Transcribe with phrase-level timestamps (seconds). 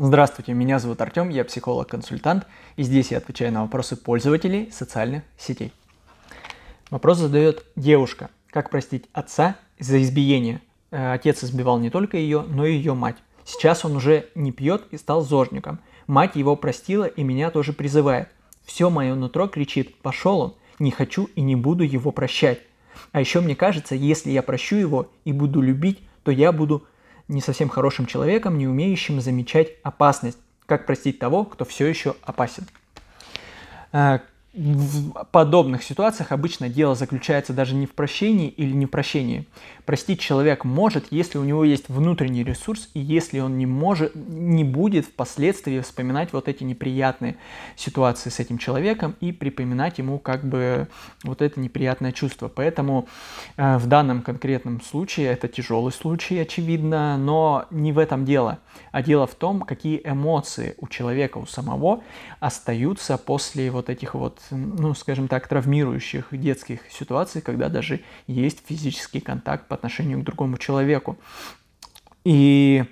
[0.00, 5.72] Здравствуйте, меня зовут Артем, я психолог-консультант, и здесь я отвечаю на вопросы пользователей социальных сетей.
[6.90, 8.30] Вопрос задает девушка.
[8.50, 10.60] Как простить отца за избиение?
[10.92, 13.16] Э, отец избивал не только ее, но и ее мать.
[13.44, 15.80] Сейчас он уже не пьет и стал зожником.
[16.06, 18.28] Мать его простила и меня тоже призывает.
[18.64, 22.60] Все мое нутро кричит «пошел он, не хочу и не буду его прощать».
[23.10, 26.86] А еще мне кажется, если я прощу его и буду любить, то я буду
[27.28, 30.38] не совсем хорошим человеком, не умеющим замечать опасность.
[30.66, 32.66] Как простить того, кто все еще опасен?
[34.58, 39.46] В подобных ситуациях обычно дело заключается даже не в прощении или не в прощении.
[39.86, 44.64] Простить человек может, если у него есть внутренний ресурс и если он не может, не
[44.64, 47.36] будет впоследствии вспоминать вот эти неприятные
[47.76, 50.88] ситуации с этим человеком и припоминать ему как бы
[51.22, 52.48] вот это неприятное чувство.
[52.48, 53.06] Поэтому
[53.56, 58.58] э, в данном конкретном случае это тяжелый случай, очевидно, но не в этом дело,
[58.90, 62.02] а дело в том, какие эмоции у человека у самого
[62.40, 69.20] остаются после вот этих вот ну, скажем так, травмирующих детских ситуаций, когда даже есть физический
[69.20, 71.18] контакт по отношению к другому человеку.
[72.24, 72.84] И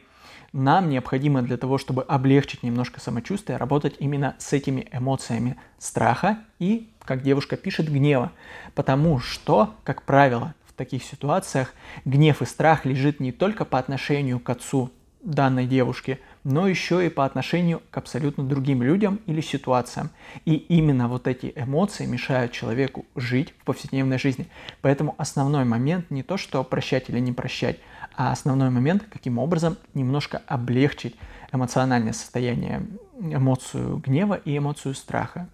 [0.53, 6.91] нам необходимо для того, чтобы облегчить немножко самочувствие, работать именно с этими эмоциями страха и,
[7.05, 8.33] как девушка пишет, гнева.
[8.75, 14.41] Потому что, как правило, в таких ситуациях гнев и страх лежит не только по отношению
[14.41, 14.91] к отцу
[15.27, 20.11] данной девушки, но еще и по отношению к абсолютно другим людям или ситуациям.
[20.45, 24.47] И именно вот эти эмоции мешают человеку жить в повседневной жизни.
[24.81, 27.79] Поэтому основной момент не то, что прощать или не прощать,
[28.17, 31.17] а основной момент, каким образом немножко облегчить
[31.53, 32.87] эмоциональное состояние,
[33.20, 35.48] эмоцию гнева и эмоцию страха.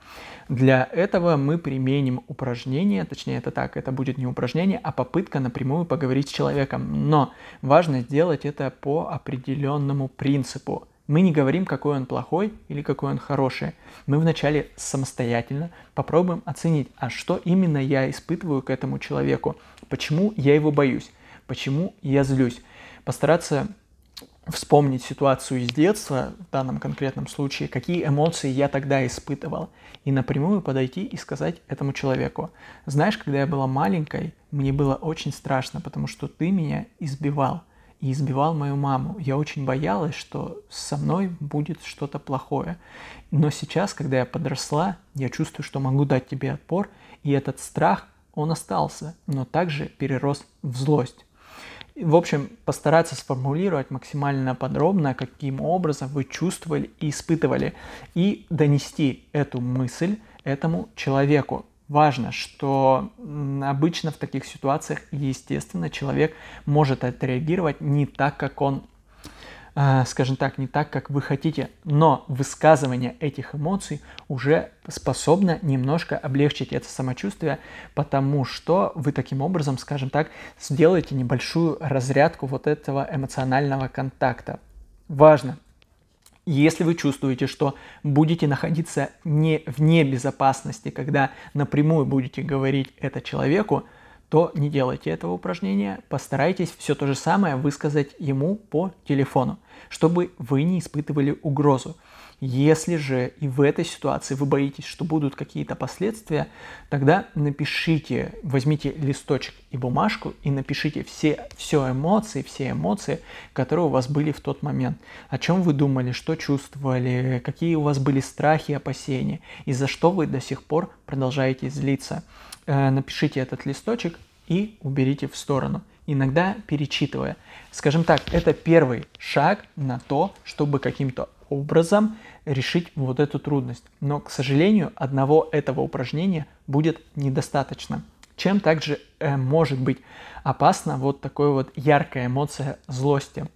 [0.48, 5.84] Для этого мы применим упражнение, точнее это так, это будет не упражнение, а попытка напрямую
[5.84, 7.08] поговорить с человеком.
[7.08, 7.32] Но
[7.62, 10.88] важно сделать это по определенному принципу.
[11.06, 13.72] Мы не говорим, какой он плохой или какой он хороший.
[14.06, 19.56] Мы вначале самостоятельно попробуем оценить, а что именно я испытываю к этому человеку,
[19.88, 21.10] почему я его боюсь,
[21.46, 22.62] почему я злюсь.
[23.04, 23.66] Постараться
[24.48, 29.70] вспомнить ситуацию из детства, в данном конкретном случае, какие эмоции я тогда испытывал,
[30.04, 32.50] и напрямую подойти и сказать этому человеку,
[32.86, 37.62] знаешь, когда я была маленькой, мне было очень страшно, потому что ты меня избивал,
[38.00, 39.16] и избивал мою маму.
[39.20, 42.76] Я очень боялась, что со мной будет что-то плохое.
[43.30, 46.88] Но сейчас, когда я подросла, я чувствую, что могу дать тебе отпор,
[47.22, 51.24] и этот страх, он остался, но также перерос в злость.
[51.94, 57.74] В общем, постараться сформулировать максимально подробно, каким образом вы чувствовали и испытывали,
[58.14, 61.66] и донести эту мысль этому человеку.
[61.88, 63.12] Важно, что
[63.62, 68.84] обычно в таких ситуациях, естественно, человек может отреагировать не так, как он
[69.74, 76.72] скажем так, не так, как вы хотите, но высказывание этих эмоций уже способно немножко облегчить
[76.72, 77.58] это самочувствие,
[77.94, 80.30] потому что вы таким образом, скажем так,
[80.60, 84.60] сделаете небольшую разрядку вот этого эмоционального контакта.
[85.08, 85.56] Важно,
[86.44, 93.84] если вы чувствуете, что будете находиться не вне безопасности, когда напрямую будете говорить это человеку,
[94.32, 99.58] то не делайте этого упражнения, постарайтесь все то же самое высказать ему по телефону,
[99.90, 101.98] чтобы вы не испытывали угрозу.
[102.40, 106.48] Если же и в этой ситуации вы боитесь, что будут какие-то последствия,
[106.88, 113.20] тогда напишите, возьмите листочек и бумажку и напишите все, все эмоции, все эмоции,
[113.52, 114.96] которые у вас были в тот момент.
[115.28, 120.10] О чем вы думали, что чувствовали, какие у вас были страхи, опасения, и за что
[120.10, 122.24] вы до сих пор продолжаете злиться.
[122.66, 127.36] Э, напишите этот листочек и уберите в сторону, иногда перечитывая.
[127.72, 133.84] Скажем так, это первый шаг на то, чтобы каким-то образом решить вот эту трудность.
[134.00, 138.02] Но, к сожалению, одного этого упражнения будет недостаточно.
[138.36, 139.98] Чем также э, может быть
[140.44, 143.46] опасна вот такая вот яркая эмоция злости.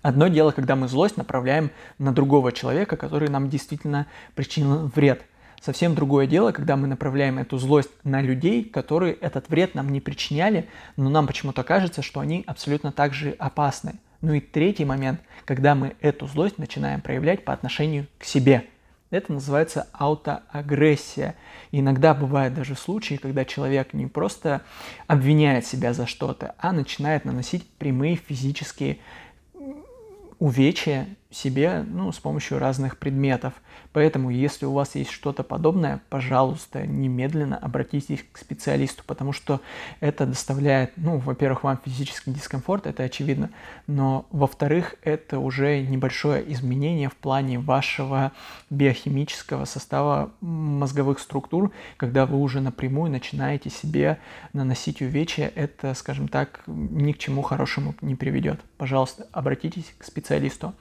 [0.00, 5.26] Одно дело, когда мы злость направляем на другого человека, который нам действительно причинил вред–
[5.64, 10.02] Совсем другое дело, когда мы направляем эту злость на людей, которые этот вред нам не
[10.02, 10.68] причиняли,
[10.98, 13.94] но нам почему-то кажется, что они абсолютно так же опасны.
[14.20, 18.66] Ну и третий момент, когда мы эту злость начинаем проявлять по отношению к себе.
[19.08, 21.34] Это называется аутоагрессия.
[21.72, 24.60] Иногда бывают даже случаи, когда человек не просто
[25.06, 28.98] обвиняет себя за что-то, а начинает наносить прямые физические
[30.38, 33.54] увечья себе ну, с помощью разных предметов.
[33.92, 39.60] Поэтому, если у вас есть что-то подобное, пожалуйста, немедленно обратитесь к специалисту, потому что
[40.00, 43.50] это доставляет, ну, во-первых, вам физический дискомфорт, это очевидно,
[43.86, 48.32] но, во-вторых, это уже небольшое изменение в плане вашего
[48.70, 54.18] биохимического состава мозговых структур, когда вы уже напрямую начинаете себе
[54.52, 58.60] наносить увечья, это, скажем так, ни к чему хорошему не приведет.
[58.76, 60.74] Пожалуйста, обратитесь к специалисту.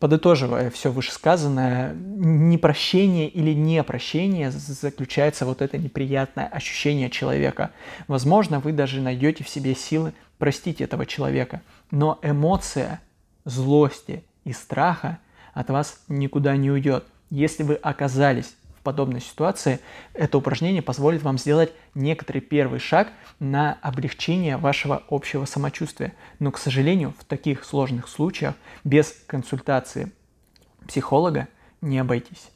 [0.00, 7.70] Подытоживая все вышесказанное, непрощение или непрощение заключается вот это неприятное ощущение человека.
[8.08, 11.60] Возможно, вы даже найдете в себе силы простить этого человека,
[11.90, 13.02] но эмоция
[13.44, 15.18] злости и страха
[15.52, 17.04] от вас никуда не уйдет.
[17.28, 19.78] Если вы оказались в подобной ситуации,
[20.14, 26.14] это упражнение позволит вам сделать некоторый первый шаг на облегчение вашего общего самочувствия.
[26.38, 30.10] Но, к сожалению, в таких сложных случаях без консультации
[30.88, 31.48] психолога
[31.82, 32.48] не обойтись.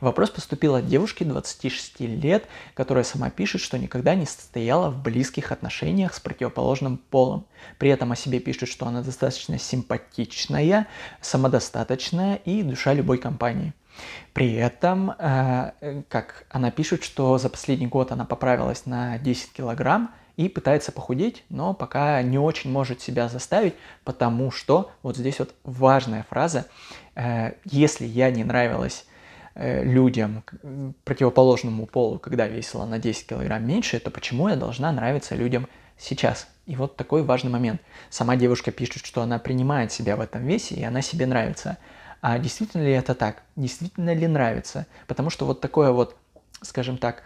[0.00, 5.52] Вопрос поступил от девушки 26 лет, которая сама пишет, что никогда не состояла в близких
[5.52, 7.46] отношениях с противоположным полом.
[7.78, 10.86] При этом о себе пишет, что она достаточно симпатичная,
[11.20, 13.72] самодостаточная и душа любой компании.
[14.32, 20.10] При этом, э, как она пишет, что за последний год она поправилась на 10 килограмм
[20.36, 23.74] и пытается похудеть, но пока не очень может себя заставить,
[24.04, 26.66] потому что, вот здесь вот важная фраза,
[27.14, 29.06] э, если я не нравилась
[29.58, 30.44] людям,
[31.04, 35.66] противоположному полу, когда весила на 10 килограмм меньше, то почему я должна нравиться людям
[35.96, 36.46] сейчас?
[36.66, 37.80] И вот такой важный момент.
[38.10, 41.78] Сама девушка пишет, что она принимает себя в этом весе, и она себе нравится.
[42.20, 43.42] А действительно ли это так?
[43.56, 44.86] Действительно ли нравится?
[45.06, 46.16] Потому что вот такое вот,
[46.60, 47.22] скажем так,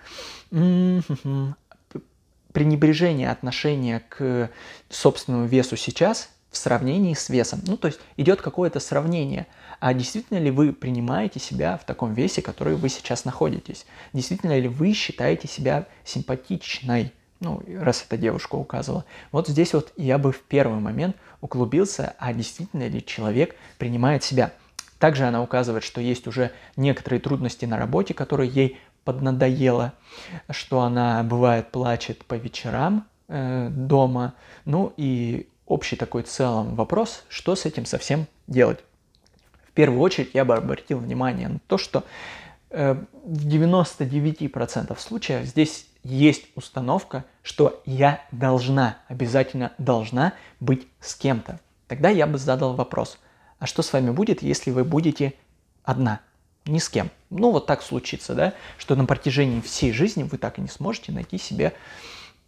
[2.53, 4.51] пренебрежение отношения к
[4.89, 7.61] собственному весу сейчас в сравнении с весом.
[7.67, 9.47] Ну, то есть идет какое-то сравнение–
[9.81, 13.87] а действительно ли вы принимаете себя в таком весе, который вы сейчас находитесь?
[14.13, 17.15] Действительно ли вы считаете себя симпатичной?
[17.41, 19.07] Ну, раз эта девушка указывала.
[19.33, 24.53] Вот здесь вот я бы в первый момент углубился, а действительно ли человек принимает себя.
[24.99, 29.95] Также она указывает, что есть уже некоторые трудности на работе, которые ей поднадоело,
[30.51, 34.35] что она бывает плачет по вечерам э, дома.
[34.67, 38.81] Ну и общий такой целом вопрос, что с этим совсем делать
[39.71, 42.03] в первую очередь я бы обратил внимание на то, что
[42.71, 51.61] э, в 99% случаев здесь есть установка, что я должна, обязательно должна быть с кем-то.
[51.87, 53.19] Тогда я бы задал вопрос,
[53.61, 55.35] а что с вами будет, если вы будете
[55.85, 56.21] одна,
[56.67, 57.11] ни с кем?
[57.31, 61.13] Ну вот так случится, да, что на протяжении всей жизни вы так и не сможете
[61.13, 61.75] найти себе,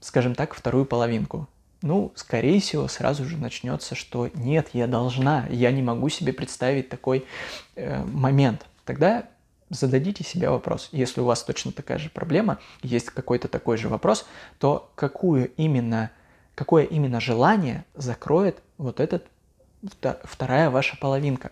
[0.00, 1.48] скажем так, вторую половинку
[1.82, 6.88] ну, скорее всего, сразу же начнется, что нет, я должна, я не могу себе представить
[6.88, 7.26] такой
[7.74, 8.66] э, момент.
[8.84, 9.24] Тогда
[9.68, 10.88] зададите себе вопрос.
[10.92, 14.26] Если у вас точно такая же проблема, есть какой-то такой же вопрос,
[14.58, 16.10] то какую именно,
[16.54, 19.26] какое именно желание закроет вот этот
[20.22, 21.50] вторая ваша половинка?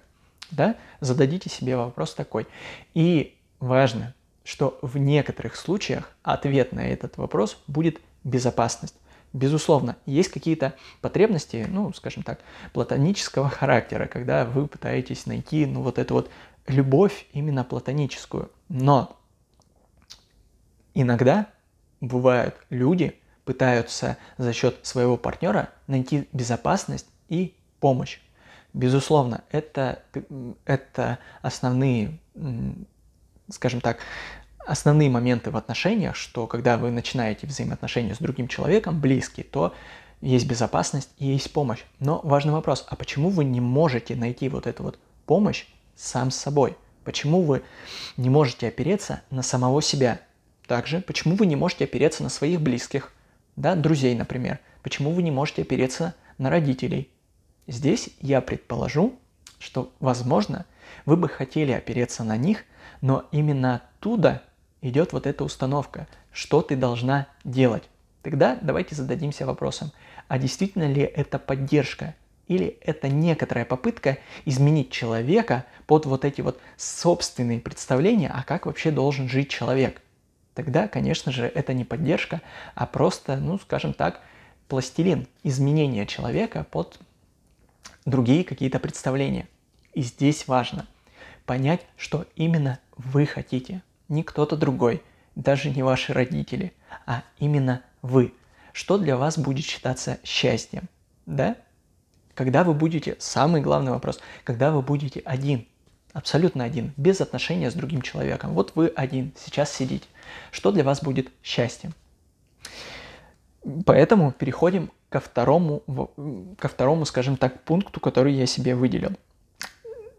[0.50, 0.76] Да?
[1.00, 2.46] Зададите себе вопрос такой.
[2.94, 8.94] И важно, что в некоторых случаях ответ на этот вопрос будет безопасность.
[9.32, 12.40] Безусловно, есть какие-то потребности, ну, скажем так,
[12.72, 16.30] платонического характера, когда вы пытаетесь найти, ну, вот эту вот
[16.66, 18.50] любовь именно платоническую.
[18.68, 19.16] Но
[20.94, 21.46] иногда
[22.00, 28.20] бывают люди, пытаются за счет своего партнера найти безопасность и помощь.
[28.72, 30.02] Безусловно, это,
[30.64, 32.18] это основные,
[33.48, 33.98] скажем так,
[34.70, 39.74] основные моменты в отношениях, что когда вы начинаете взаимоотношения с другим человеком, близкие, то
[40.20, 41.80] есть безопасность и есть помощь.
[41.98, 46.36] Но важный вопрос, а почему вы не можете найти вот эту вот помощь сам с
[46.36, 46.76] собой?
[47.02, 47.62] Почему вы
[48.16, 50.20] не можете опереться на самого себя?
[50.68, 53.12] Также, почему вы не можете опереться на своих близких,
[53.56, 54.60] да, друзей, например?
[54.82, 57.10] Почему вы не можете опереться на родителей?
[57.66, 59.18] Здесь я предположу,
[59.58, 60.64] что, возможно,
[61.06, 62.64] вы бы хотели опереться на них,
[63.00, 64.42] но именно оттуда
[64.82, 67.84] идет вот эта установка, что ты должна делать.
[68.22, 69.92] Тогда давайте зададимся вопросом,
[70.28, 72.14] а действительно ли это поддержка
[72.46, 78.90] или это некоторая попытка изменить человека под вот эти вот собственные представления, а как вообще
[78.90, 80.02] должен жить человек.
[80.54, 82.42] Тогда, конечно же, это не поддержка,
[82.74, 84.20] а просто, ну, скажем так,
[84.68, 86.98] пластилин, изменение человека под
[88.04, 89.48] другие какие-то представления.
[89.94, 90.86] И здесь важно
[91.46, 95.02] понять, что именно вы хотите– не кто-то другой,
[95.34, 96.74] даже не ваши родители,
[97.06, 98.34] а именно вы.
[98.74, 100.88] Что для вас будет считаться счастьем,
[101.24, 101.56] да?
[102.34, 105.66] Когда вы будете, самый главный вопрос, когда вы будете один,
[106.12, 108.54] абсолютно один, без отношения с другим человеком.
[108.54, 110.06] Вот вы один, сейчас сидите.
[110.50, 111.92] Что для вас будет счастьем?
[113.84, 115.82] Поэтому переходим ко второму,
[116.58, 119.12] ко второму, скажем так, пункту, который я себе выделил.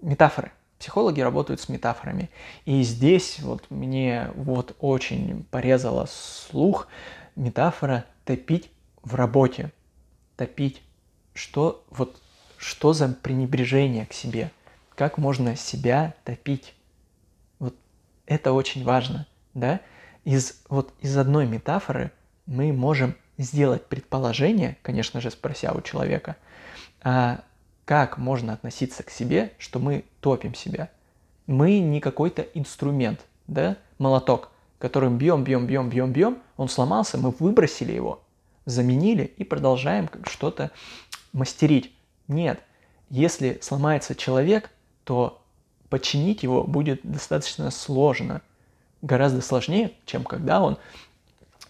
[0.01, 0.51] Метафоры.
[0.81, 2.31] Психологи работают с метафорами.
[2.65, 6.87] И здесь вот мне вот очень порезала слух
[7.35, 8.71] метафора «топить
[9.03, 9.71] в работе».
[10.37, 10.81] Топить.
[11.35, 12.19] Что, вот,
[12.57, 14.49] что за пренебрежение к себе?
[14.95, 16.73] Как можно себя топить?
[17.59, 17.75] Вот
[18.25, 19.81] это очень важно, да?
[20.23, 22.11] Из, вот из одной метафоры
[22.47, 26.37] мы можем сделать предположение, конечно же, спрося у человека,
[27.03, 27.43] а
[27.85, 30.89] как можно относиться к себе, что мы топим себя.
[31.47, 37.31] Мы не какой-то инструмент, да, молоток, которым бьем, бьем, бьем, бьем, бьем, он сломался, мы
[37.31, 38.23] выбросили его,
[38.65, 40.71] заменили и продолжаем что-то
[41.33, 41.93] мастерить.
[42.27, 42.61] Нет,
[43.09, 44.71] если сломается человек,
[45.03, 45.41] то
[45.89, 48.41] починить его будет достаточно сложно.
[49.01, 50.77] Гораздо сложнее, чем когда он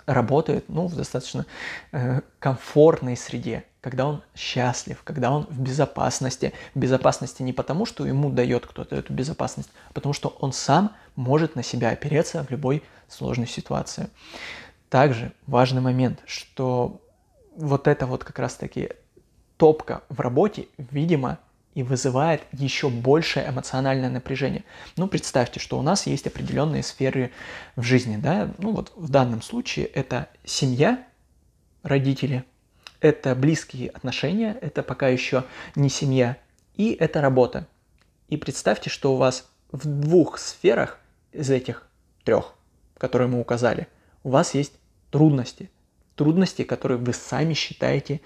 [0.05, 1.45] работает ну, в достаточно
[1.91, 6.53] э, комфортной среде, когда он счастлив, когда он в безопасности.
[6.75, 10.95] В безопасности не потому, что ему дает кто-то эту безопасность, а потому что он сам
[11.15, 14.09] может на себя опереться в любой сложной ситуации.
[14.89, 17.01] Также важный момент, что
[17.55, 18.89] вот это вот как раз-таки
[19.57, 21.39] топка в работе, видимо,
[21.73, 24.63] и вызывает еще большее эмоциональное напряжение.
[24.97, 27.31] Ну, представьте, что у нас есть определенные сферы
[27.75, 31.01] в жизни, да, ну вот в данном случае это семья,
[31.83, 32.43] родители,
[33.01, 35.43] это близкие отношения, это пока еще
[35.75, 36.37] не семья,
[36.75, 37.67] и это работа.
[38.29, 40.99] И представьте, что у вас в двух сферах
[41.33, 41.87] из этих
[42.23, 42.53] трех,
[42.97, 43.87] которые мы указали,
[44.23, 44.73] у вас есть
[45.09, 45.69] трудности.
[46.15, 48.21] Трудности, которые вы сами считаете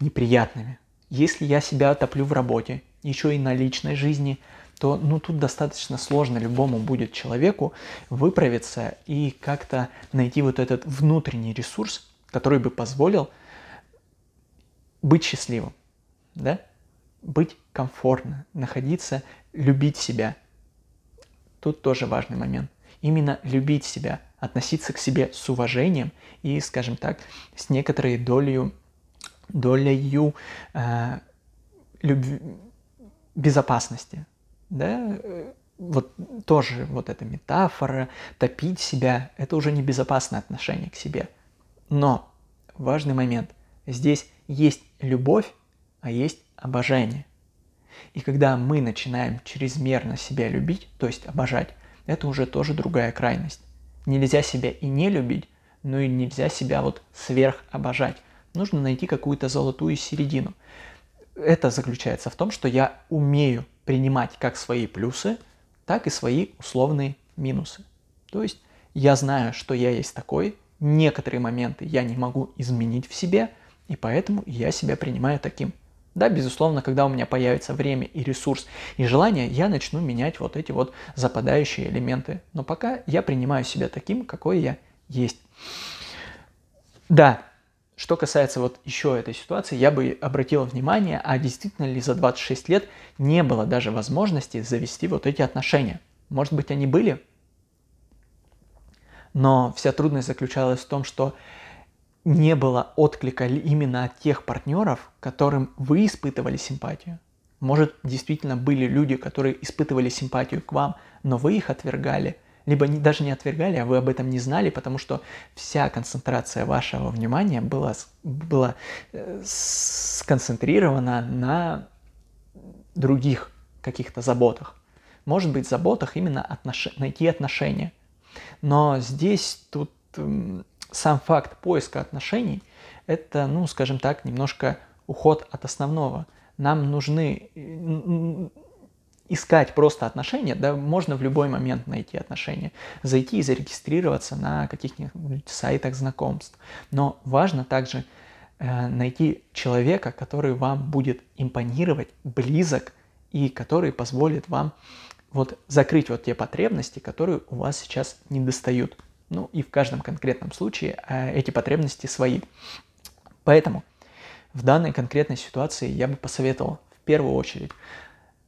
[0.00, 0.78] неприятными.
[1.08, 4.38] Если я себя топлю в работе, еще и на личной жизни,
[4.78, 7.72] то ну, тут достаточно сложно любому будет человеку
[8.10, 13.30] выправиться и как-то найти вот этот внутренний ресурс, который бы позволил
[15.08, 15.72] быть счастливым,
[16.34, 16.60] да?
[17.22, 19.22] быть комфортно, находиться,
[19.52, 20.36] любить себя.
[21.60, 22.70] Тут тоже важный момент.
[23.00, 26.12] Именно любить себя, относиться к себе с уважением
[26.42, 27.18] и, скажем так,
[27.56, 28.72] с некоторой долей
[29.48, 30.34] долею
[30.74, 31.18] э,
[32.02, 32.38] любви,
[33.34, 34.26] безопасности.
[34.68, 35.18] Да?
[35.78, 36.12] Вот
[36.44, 41.28] тоже вот эта метафора, топить себя, это уже не безопасное отношение к себе.
[41.88, 42.30] Но
[42.74, 43.50] важный момент,
[43.86, 45.46] здесь есть любовь,
[46.00, 47.24] а есть обожание.
[48.14, 51.74] И когда мы начинаем чрезмерно себя любить, то есть обожать,
[52.06, 53.60] это уже тоже другая крайность.
[54.06, 55.48] Нельзя себя и не любить,
[55.82, 58.16] но и нельзя себя вот сверх обожать.
[58.54, 60.54] Нужно найти какую-то золотую середину.
[61.34, 65.38] Это заключается в том, что я умею принимать как свои плюсы,
[65.86, 67.84] так и свои условные минусы.
[68.30, 68.60] То есть
[68.94, 73.50] я знаю, что я есть такой, некоторые моменты я не могу изменить в себе,
[73.88, 75.72] и поэтому я себя принимаю таким.
[76.14, 78.66] Да, безусловно, когда у меня появится время и ресурс
[78.96, 82.40] и желание, я начну менять вот эти вот западающие элементы.
[82.52, 84.78] Но пока я принимаю себя таким, какой я
[85.08, 85.38] есть.
[87.08, 87.42] Да,
[87.96, 92.68] что касается вот еще этой ситуации, я бы обратил внимание, а действительно ли за 26
[92.68, 96.00] лет не было даже возможности завести вот эти отношения.
[96.28, 97.22] Может быть, они были,
[99.34, 101.34] но вся трудность заключалась в том, что
[102.28, 107.18] не было отклика именно от тех партнеров, которым вы испытывали симпатию.
[107.60, 112.36] Может, действительно были люди, которые испытывали симпатию к вам, но вы их отвергали–
[112.68, 115.22] либо не, даже не отвергали, а вы об этом не знали, потому что
[115.54, 118.74] вся концентрация вашего внимания была, была
[119.12, 121.88] э, сконцентрирована на
[122.94, 124.76] других каких-то заботах.
[125.24, 126.88] Может быть, заботах именно отнош...
[126.98, 127.90] найти отношения.
[128.60, 129.90] Но здесь тут
[130.90, 132.62] сам факт поиска отношений–
[133.06, 136.26] это, ну, скажем так, немножко уход от основного.
[136.58, 137.50] Нам нужны
[139.28, 145.48] искать просто отношения, да, можно в любой момент найти отношения, зайти и зарегистрироваться на каких-нибудь
[145.48, 146.58] сайтах знакомств.
[146.90, 148.04] Но важно также
[148.58, 152.92] э, найти человека, который вам будет импонировать, близок
[153.32, 154.72] и который позволит вам
[155.30, 158.96] вот закрыть вот те потребности, которые у вас сейчас не достают.
[159.30, 162.40] Ну и в каждом конкретном случае э, эти потребности свои.
[163.44, 163.84] Поэтому
[164.54, 167.70] в данной конкретной ситуации я бы посоветовал в первую очередь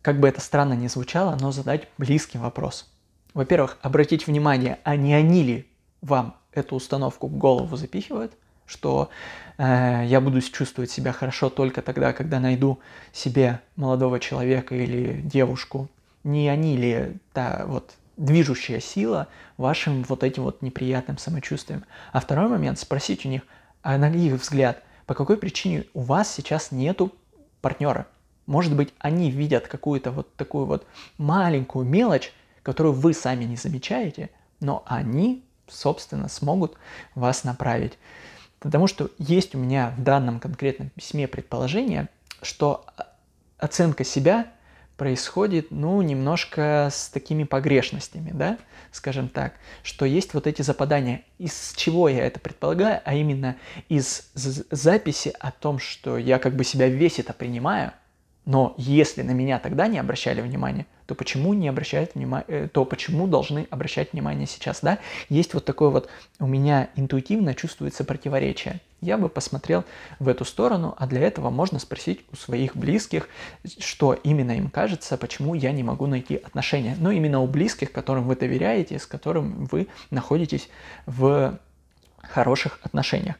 [0.02, 2.88] как бы это странно ни звучало, но задать близкий вопрос.
[3.34, 5.66] Во-первых, обратить внимание, а не они ли
[6.00, 8.32] вам эту установку в голову запихивают,
[8.66, 9.10] что
[9.58, 12.80] э, я буду чувствовать себя хорошо только тогда, когда найду
[13.12, 15.88] себе молодого человека или девушку.
[16.24, 21.84] Не они ли та вот движущая сила вашим вот этим вот неприятным самочувствием.
[22.12, 23.42] А второй момент, спросить у них,
[23.82, 27.12] а на их взгляд, по какой причине у вас сейчас нету
[27.62, 28.06] партнера?
[28.46, 30.86] Может быть, они видят какую-то вот такую вот
[31.18, 34.28] маленькую мелочь, которую вы сами не замечаете,
[34.60, 36.76] но они, собственно, смогут
[37.14, 37.98] вас направить.
[38.58, 42.08] Потому что есть у меня в данном конкретном письме предположение,
[42.42, 42.84] что
[43.56, 44.48] оценка себя
[45.00, 48.58] происходит, ну, немножко с такими погрешностями, да,
[48.92, 51.22] скажем так, что есть вот эти западания.
[51.38, 53.56] Из чего я это предполагаю, а именно
[53.88, 57.92] из записи о том, что я как бы себя весь это принимаю,
[58.44, 62.84] но если на меня тогда не обращали внимания, то почему не обращают внимания, э, то
[62.84, 65.00] почему должны обращать внимание сейчас, да?
[65.28, 68.80] Есть вот такое вот у меня интуитивно чувствуется противоречие.
[69.00, 69.82] Я бы посмотрел
[70.20, 73.28] в эту сторону, а для этого можно спросить у своих близких,
[73.80, 76.96] что именно им кажется, почему я не могу найти отношения.
[77.00, 80.68] Но именно у близких, которым вы доверяете, с которым вы находитесь
[81.06, 81.58] в
[82.22, 83.34] хороших отношениях.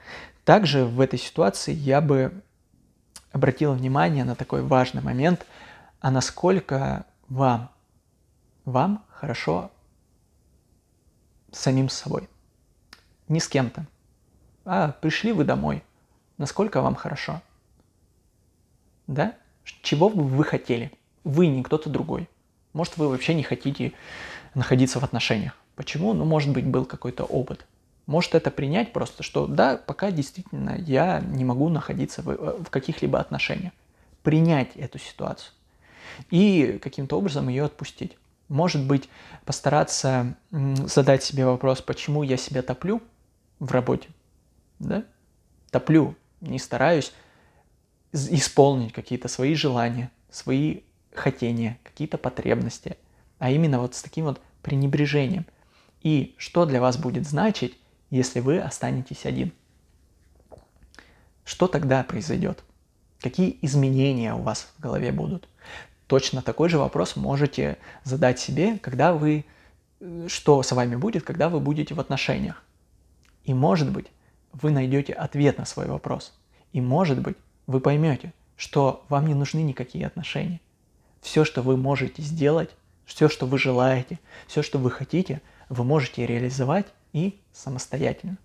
[0.44, 2.32] Также в этой ситуации я бы
[3.30, 5.46] обратила внимание на такой важный момент,
[6.00, 7.70] а насколько вам,
[8.66, 9.70] вам хорошо
[11.50, 12.28] самим собой.
[13.28, 13.87] Не с кем-то.
[14.66, 15.82] А пришли вы домой.
[16.37, 17.40] Насколько вам хорошо?
[19.06, 19.34] Да?
[19.64, 20.92] Чего бы вы хотели?
[21.25, 22.28] Вы, не кто-то другой.
[22.75, 23.92] Может, вы вообще не хотите
[24.54, 25.56] находиться в отношениях.
[25.75, 26.12] Почему?
[26.12, 27.66] Ну, может быть, был какой-то опыт
[28.10, 33.20] может это принять просто, что да, пока действительно я не могу находиться в, в каких-либо
[33.20, 33.72] отношениях.
[34.25, 35.52] Принять эту ситуацию
[36.30, 38.16] и каким-то образом ее отпустить.
[38.48, 39.08] Может быть,
[39.44, 43.00] постараться задать себе вопрос, почему я себя топлю
[43.60, 44.08] в работе.
[44.78, 45.04] Да?
[45.70, 47.12] Топлю, не стараюсь
[48.12, 50.80] исполнить какие-то свои желания, свои
[51.14, 52.96] хотения, какие-то потребности,
[53.38, 55.46] а именно вот с таким вот пренебрежением.
[56.02, 57.78] И что для вас будет значить,
[58.10, 59.52] если вы останетесь один?
[61.44, 62.64] Что тогда произойдет?
[63.20, 65.48] Какие изменения у вас в голове будут?
[66.10, 69.44] Точно такой же вопрос можете задать себе, когда вы,
[70.00, 72.64] э, что с вами будет, когда вы будете в отношениях.
[73.44, 74.08] И может быть,
[74.52, 76.36] вы найдете ответ на свой вопрос.
[76.73, 77.36] И может быть,
[77.68, 80.60] вы поймете, что вам не нужны никакие отношения.
[81.20, 82.70] Все, что вы можете сделать,
[83.04, 84.18] все, что вы желаете,
[84.49, 88.36] все, что вы хотите, вы можете реализовать и самостоятельно.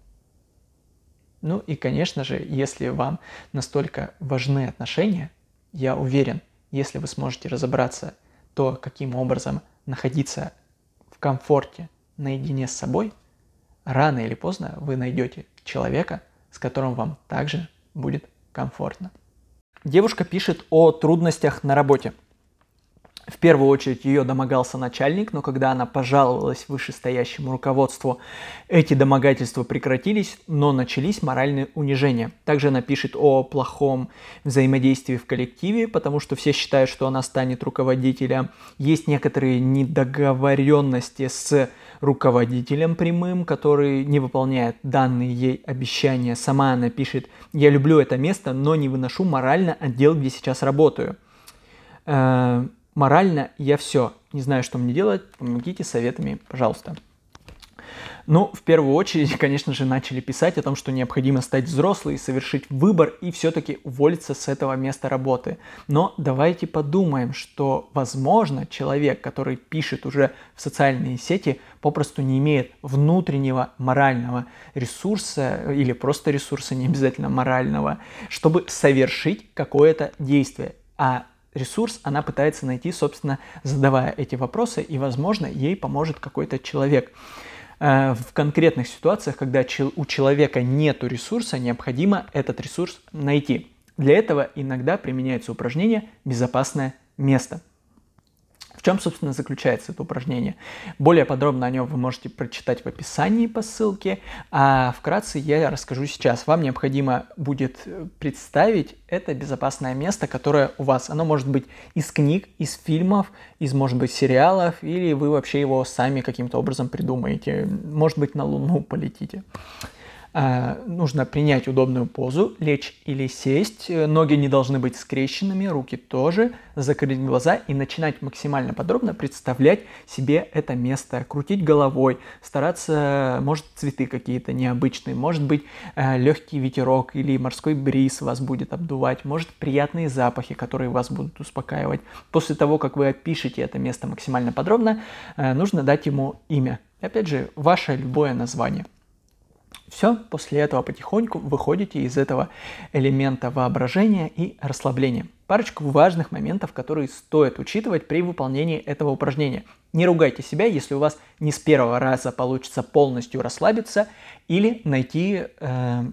[1.41, 3.19] Ну и, конечно же, если вам
[3.53, 5.31] настолько важны отношения,
[5.73, 6.41] я уверен,
[6.75, 8.15] если вы сможете разобраться,
[8.53, 10.51] то каким образом находиться
[11.09, 13.13] в комфорте наедине с собой,
[13.85, 19.11] рано или поздно вы найдете человека, с которым вам также будет комфортно.
[19.83, 22.13] Девушка пишет о трудностях на работе–
[23.27, 28.19] в первую очередь ее домогался начальник, но когда она пожаловалась вышестоящему руководству,
[28.67, 32.31] эти домогательства прекратились, но начались моральные унижения.
[32.45, 34.09] Также она пишет о плохом
[34.43, 38.49] взаимодействии в коллективе, потому что все считают, что она станет руководителем.
[38.77, 41.69] Есть некоторые недоговоренности с
[42.01, 46.35] руководителем прямым, который не выполняет данные ей обещания.
[46.35, 51.17] Сама она пишет, я люблю это место, но не выношу морально отдел, где сейчас работаю
[52.05, 54.13] э, Морально я все.
[54.31, 55.29] Не знаю, что мне делать.
[55.37, 56.95] Помогите советами, пожалуйста.
[58.27, 62.63] Ну, в первую очередь, конечно же, начали писать о том, что необходимо стать взрослой, совершить
[62.69, 65.57] выбор и все-таки уволиться с этого места работы.
[65.87, 72.71] Но давайте подумаем, что, возможно, человек, который пишет уже в социальные сети, попросту не имеет
[72.81, 80.75] внутреннего морального ресурса или просто ресурса, не обязательно морального, чтобы совершить какое-то действие.
[80.97, 81.25] А
[81.55, 87.11] ресурс она пытается найти, собственно, задавая эти вопросы, и, возможно, ей поможет какой-то человек.
[87.79, 89.63] Э, в конкретных ситуациях, когда
[89.95, 93.71] у человека нет ресурса, необходимо этот ресурс найти.
[93.97, 97.61] Для этого иногда применяется упражнение «безопасное место»
[98.85, 100.55] чем, собственно, заключается это упражнение?
[100.99, 104.19] Более подробно о нем вы можете прочитать в описании по ссылке,
[104.51, 106.45] а вкратце я расскажу сейчас.
[106.45, 111.09] Вам необходимо будет э, представить это безопасное место, которое у вас.
[111.09, 115.83] Оно может быть из книг, из фильмов, из, может быть, сериалов, или вы вообще его
[115.83, 117.67] сами каким-то образом придумаете.
[117.85, 119.41] Может быть, на Луну полетите.
[120.37, 123.85] Э, нужно принять удобную позу, лечь или сесть.
[123.89, 126.51] Э, ноги не должны быть скрещенными, руки тоже.
[126.75, 131.23] Закрыть глаза и начинать максимально подробно представлять себе это место.
[131.25, 135.63] Крутить головой, стараться, может, цветы какие-то необычные, может быть,
[135.95, 141.39] э, легкий ветерок или морской бриз вас будет обдувать, может, приятные запахи, которые вас будут
[141.39, 142.01] успокаивать.
[142.31, 145.01] После того, как вы опишете это место максимально подробно,
[145.37, 146.81] нужно дать ему имя.
[146.99, 148.85] Опять же, ваше любое название.
[149.95, 152.49] Все, после этого потихоньку выходите из этого
[152.91, 155.25] элемента воображения и расслабления.
[155.47, 159.63] Парочку важных моментов, которые стоит учитывать при выполнении этого упражнения.
[159.93, 164.09] Не ругайте себя, если у вас не с первого раза получится полностью расслабиться
[164.49, 166.03] или найти э,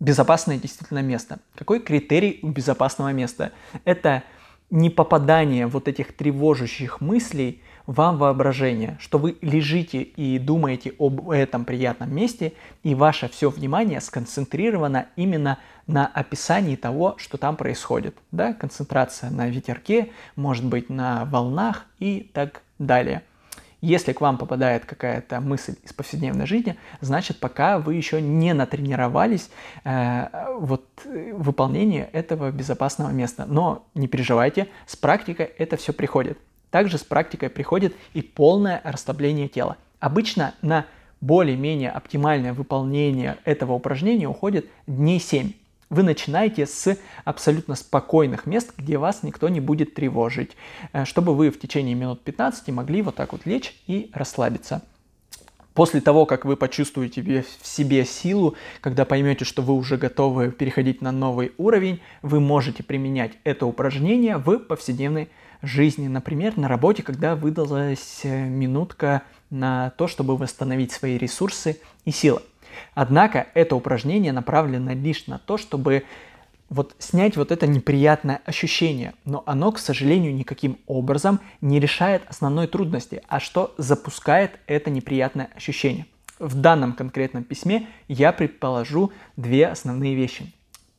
[0.00, 1.38] безопасное действительно место.
[1.54, 3.52] Какой критерий у безопасного места?
[3.84, 4.22] Это
[4.70, 11.64] не попадание вот этих тревожащих мыслей вам воображение, что вы лежите и думаете об этом
[11.64, 18.14] приятном месте, и ваше все внимание сконцентрировано именно на описании того, что там происходит.
[18.30, 18.52] Да?
[18.52, 23.22] Концентрация на ветерке, может быть на волнах и так далее.
[23.80, 29.48] Если к вам попадает какая-то мысль из повседневной жизни, значит, пока вы еще не натренировались
[29.84, 30.26] э,
[30.58, 33.46] вот выполнение этого безопасного места.
[33.46, 36.38] Но не переживайте, с практикой это все приходит.
[36.70, 39.76] Также с практикой приходит и полное расслабление тела.
[40.00, 40.86] Обычно на
[41.20, 45.52] более-менее оптимальное выполнение этого упражнения уходит дней 7.
[45.90, 50.52] Вы начинаете с абсолютно спокойных мест, где вас никто не будет тревожить,
[50.92, 54.82] э, чтобы вы в течение минут 15 могли вот так вот лечь и расслабиться.
[55.72, 61.00] После того, как вы почувствуете в себе силу, когда поймете, что вы уже готовы переходить
[61.00, 65.28] на новый уровень, вы можете применять это упражнение в повседневной
[65.62, 66.08] жизни.
[66.08, 72.42] Например, на работе, когда выдалась э, минутка на то, чтобы восстановить свои ресурсы и силы.
[72.94, 76.04] Однако это упражнение направлено лишь на то, чтобы
[76.68, 82.66] вот снять вот это неприятное ощущение, но оно, к сожалению, никаким образом не решает основной
[82.66, 86.06] трудности, а что запускает это неприятное ощущение.
[86.38, 90.52] В данном конкретном письме я предположу две основные вещи.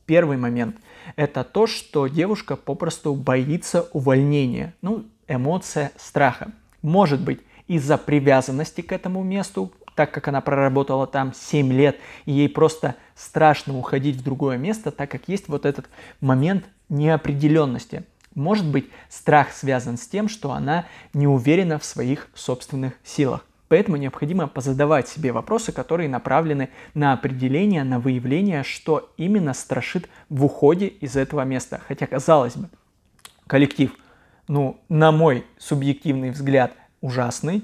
[0.06, 0.76] Первый момент–
[1.16, 4.74] это то, что девушка попросту боится увольнения.
[4.82, 6.52] Ну, эмоция страха.
[6.82, 12.32] Может быть, из-за привязанности к этому месту, так как она проработала там 7 лет, и
[12.32, 15.88] ей просто страшно уходить в другое место, так как есть вот этот
[16.20, 18.04] момент неопределенности.
[18.34, 23.44] Может быть, страх связан с тем, что она не уверена в своих собственных силах.
[23.70, 30.44] Поэтому необходимо позадавать себе вопросы, которые направлены на определение, на выявление, что именно страшит в
[30.44, 31.80] уходе из этого места.
[31.86, 32.68] Хотя, казалось бы,
[33.46, 33.94] коллектив,
[34.48, 37.62] ну, на мой субъективный взгляд, ужасный,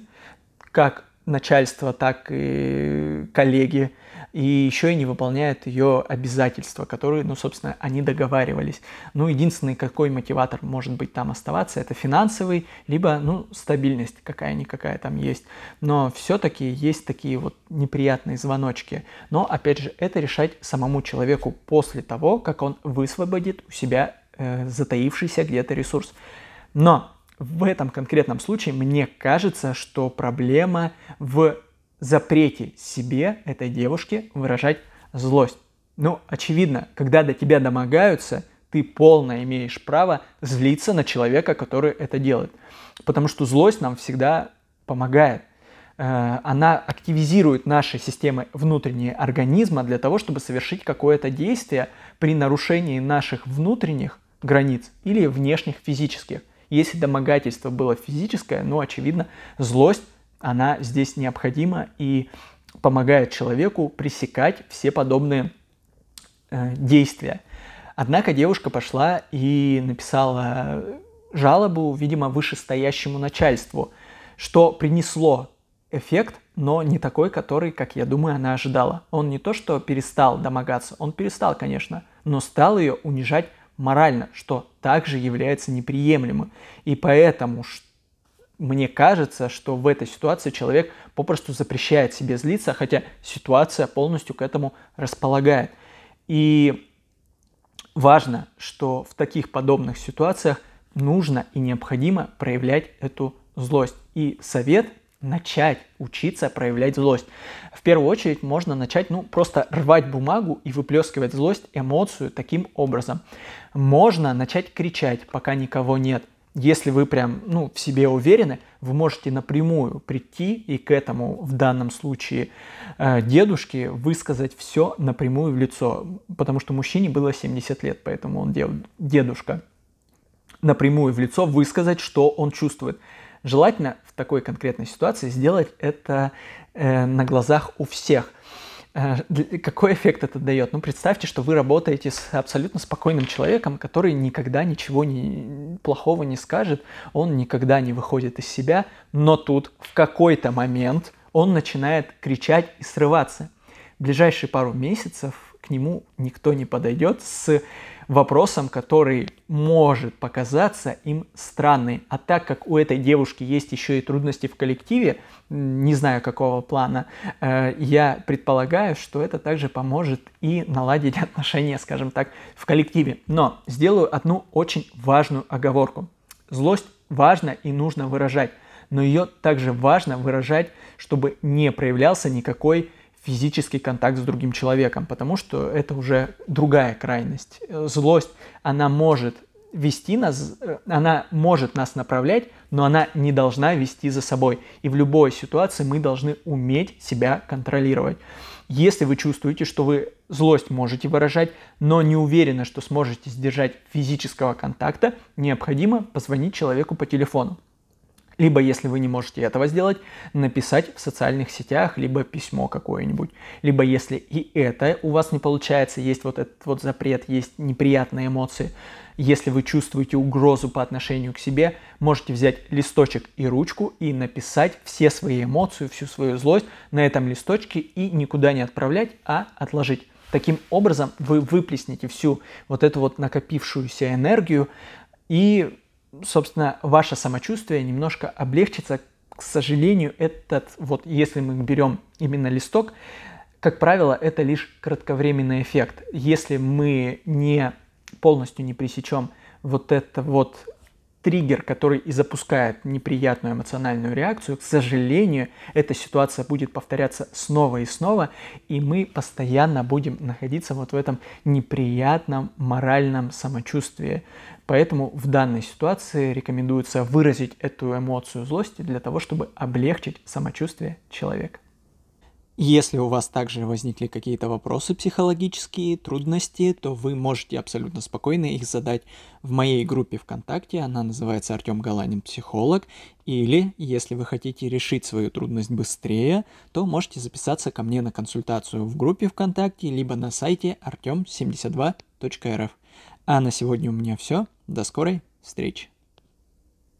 [0.70, 3.90] как начальство, так и коллеги,
[4.32, 8.80] и еще и не выполняет ее обязательства, которые, ну, собственно, они договаривались.
[9.14, 15.16] Ну, единственный какой мотиватор может быть там оставаться, это финансовый, либо, ну, стабильность какая-никакая там
[15.16, 15.44] есть.
[15.80, 19.04] Но все-таки есть такие вот неприятные звоночки.
[19.30, 24.68] Но, опять же, это решать самому человеку после того, как он высвободит у себя э,
[24.68, 26.12] затаившийся где-то ресурс.
[26.74, 31.56] Но в этом конкретном случае мне кажется, что проблема в
[32.00, 34.78] запрете себе, этой девушке, выражать
[35.12, 35.58] злость.
[35.96, 42.18] Ну, очевидно, когда до тебя домогаются, ты полно имеешь право злиться на человека, который это
[42.18, 42.52] делает.
[43.04, 44.50] Потому что злость нам всегда
[44.84, 45.42] помогает.
[45.98, 52.98] Э, она активизирует наши системы внутренние организма для того, чтобы совершить какое-то действие при нарушении
[52.98, 56.42] наших внутренних границ или внешних физических.
[56.68, 60.02] Если домогательство было физическое, ну, очевидно, злость
[60.38, 62.28] она здесь необходима и
[62.80, 65.50] помогает человеку пресекать все подобные
[66.50, 67.40] э, действия.
[67.94, 70.84] Однако девушка пошла и написала
[71.32, 73.92] жалобу, видимо, вышестоящему начальству,
[74.36, 75.50] что принесло
[75.90, 79.04] эффект, но не такой, который, как я думаю, она ожидала.
[79.10, 84.70] Он не то, что перестал домогаться, он перестал, конечно, но стал ее унижать морально, что
[84.80, 86.52] также является неприемлемым.
[86.84, 87.62] И поэтому,
[88.58, 94.42] мне кажется, что в этой ситуации человек попросту запрещает себе злиться, хотя ситуация полностью к
[94.42, 95.70] этому располагает.
[96.26, 96.90] И
[97.94, 100.60] важно, что в таких подобных ситуациях
[100.94, 103.96] нужно и необходимо проявлять эту злость.
[104.14, 104.86] И совет
[105.20, 107.26] начать учиться проявлять злость.
[107.72, 113.20] В первую очередь можно начать, ну, просто рвать бумагу и выплескивать злость, эмоцию таким образом.
[113.74, 116.24] Можно начать кричать, пока никого нет–
[116.58, 121.52] Если вы прям ну, в себе уверены, вы можете напрямую прийти и к этому в
[121.52, 122.48] данном случае
[122.96, 128.54] э, дедушке высказать все напрямую в лицо, потому что мужчине было 70 лет, поэтому он
[128.54, 129.60] дед, дедушка.
[130.62, 132.98] Напрямую в лицо высказать, что он чувствует.
[133.44, 136.32] Желательно в такой конкретной ситуации сделать это
[136.72, 138.32] э, на глазах у всех.
[138.96, 139.18] Э,
[139.58, 140.72] какой эффект это дает?
[140.72, 146.36] Ну, представьте, что вы работаете с абсолютно спокойным человеком, который никогда ничего не, плохого не
[146.36, 146.82] скажет,
[147.12, 152.84] он никогда не выходит из себя, но тут в какой-то момент он начинает кричать и
[152.84, 153.50] срываться.
[153.98, 157.60] В ближайшие пару месяцев к нему никто не подойдет с
[158.08, 162.02] вопросом, который может показаться им странный.
[162.08, 166.60] А так как у этой девушки есть еще и трудности в коллективе, не знаю какого
[166.60, 167.06] плана,
[167.40, 173.18] э, я предполагаю, что это также поможет и наладить отношения, скажем так, в коллективе.
[173.26, 176.08] Но сделаю одну очень важную оговорку.
[176.48, 178.50] Злость важно и нужно выражать,
[178.90, 182.90] но ее также важно выражать, чтобы не проявлялся никакой
[183.26, 187.60] физический контакт с другим человеком, потому что это уже другая крайность.
[187.68, 188.30] Злость,
[188.62, 189.34] она может
[189.72, 194.60] вести нас, она может нас направлять, но она не должна вести за собой.
[194.82, 198.16] И в любой ситуации мы должны уметь себя контролировать.
[198.68, 204.54] Если вы чувствуете, что вы злость можете выражать, но не уверены, что сможете сдержать физического
[204.54, 207.58] контакта, необходимо позвонить человеку по телефону.
[208.38, 209.96] Либо, если вы не можете этого сделать,
[210.34, 213.30] написать в социальных сетях, либо письмо какое-нибудь.
[213.62, 218.26] Либо, если и это у вас не получается, есть вот этот вот запрет, есть неприятные
[218.26, 218.72] эмоции,
[219.16, 224.78] если вы чувствуете угрозу по отношению к себе, можете взять листочек и ручку и написать
[224.84, 230.06] все свои эмоции, всю свою злость на этом листочке и никуда не отправлять, а отложить.
[230.30, 234.68] Таким образом вы выплеснете всю вот эту вот накопившуюся энергию
[235.28, 235.78] и
[236.24, 239.00] собственно, ваше самочувствие немножко облегчится.
[239.30, 242.92] К сожалению, этот, вот если мы берем именно листок,
[243.60, 246.02] как правило, это лишь кратковременный эффект.
[246.12, 247.72] Если мы не
[248.20, 249.30] полностью не пресечем
[249.62, 250.56] вот это вот
[251.26, 257.84] триггер, который и запускает неприятную эмоциональную реакцию, к сожалению, эта ситуация будет повторяться снова и
[257.84, 258.30] снова,
[258.68, 264.22] и мы постоянно будем находиться вот в этом неприятном моральном самочувствии.
[264.66, 271.60] Поэтому в данной ситуации рекомендуется выразить эту эмоцию злости для того, чтобы облегчить самочувствие человека.
[272.58, 278.64] Если у вас также возникли какие-то вопросы психологические, трудности, то вы можете абсолютно спокойно их
[278.64, 279.02] задать
[279.42, 282.88] в моей группе ВКонтакте, она называется Артем Галанин Психолог,
[283.26, 288.86] или если вы хотите решить свою трудность быстрее, то можете записаться ко мне на консультацию
[288.86, 292.70] в группе ВКонтакте, либо на сайте artem72.rf.
[293.26, 294.46] А на сегодня у меня все.
[294.66, 295.88] До скорой встречи.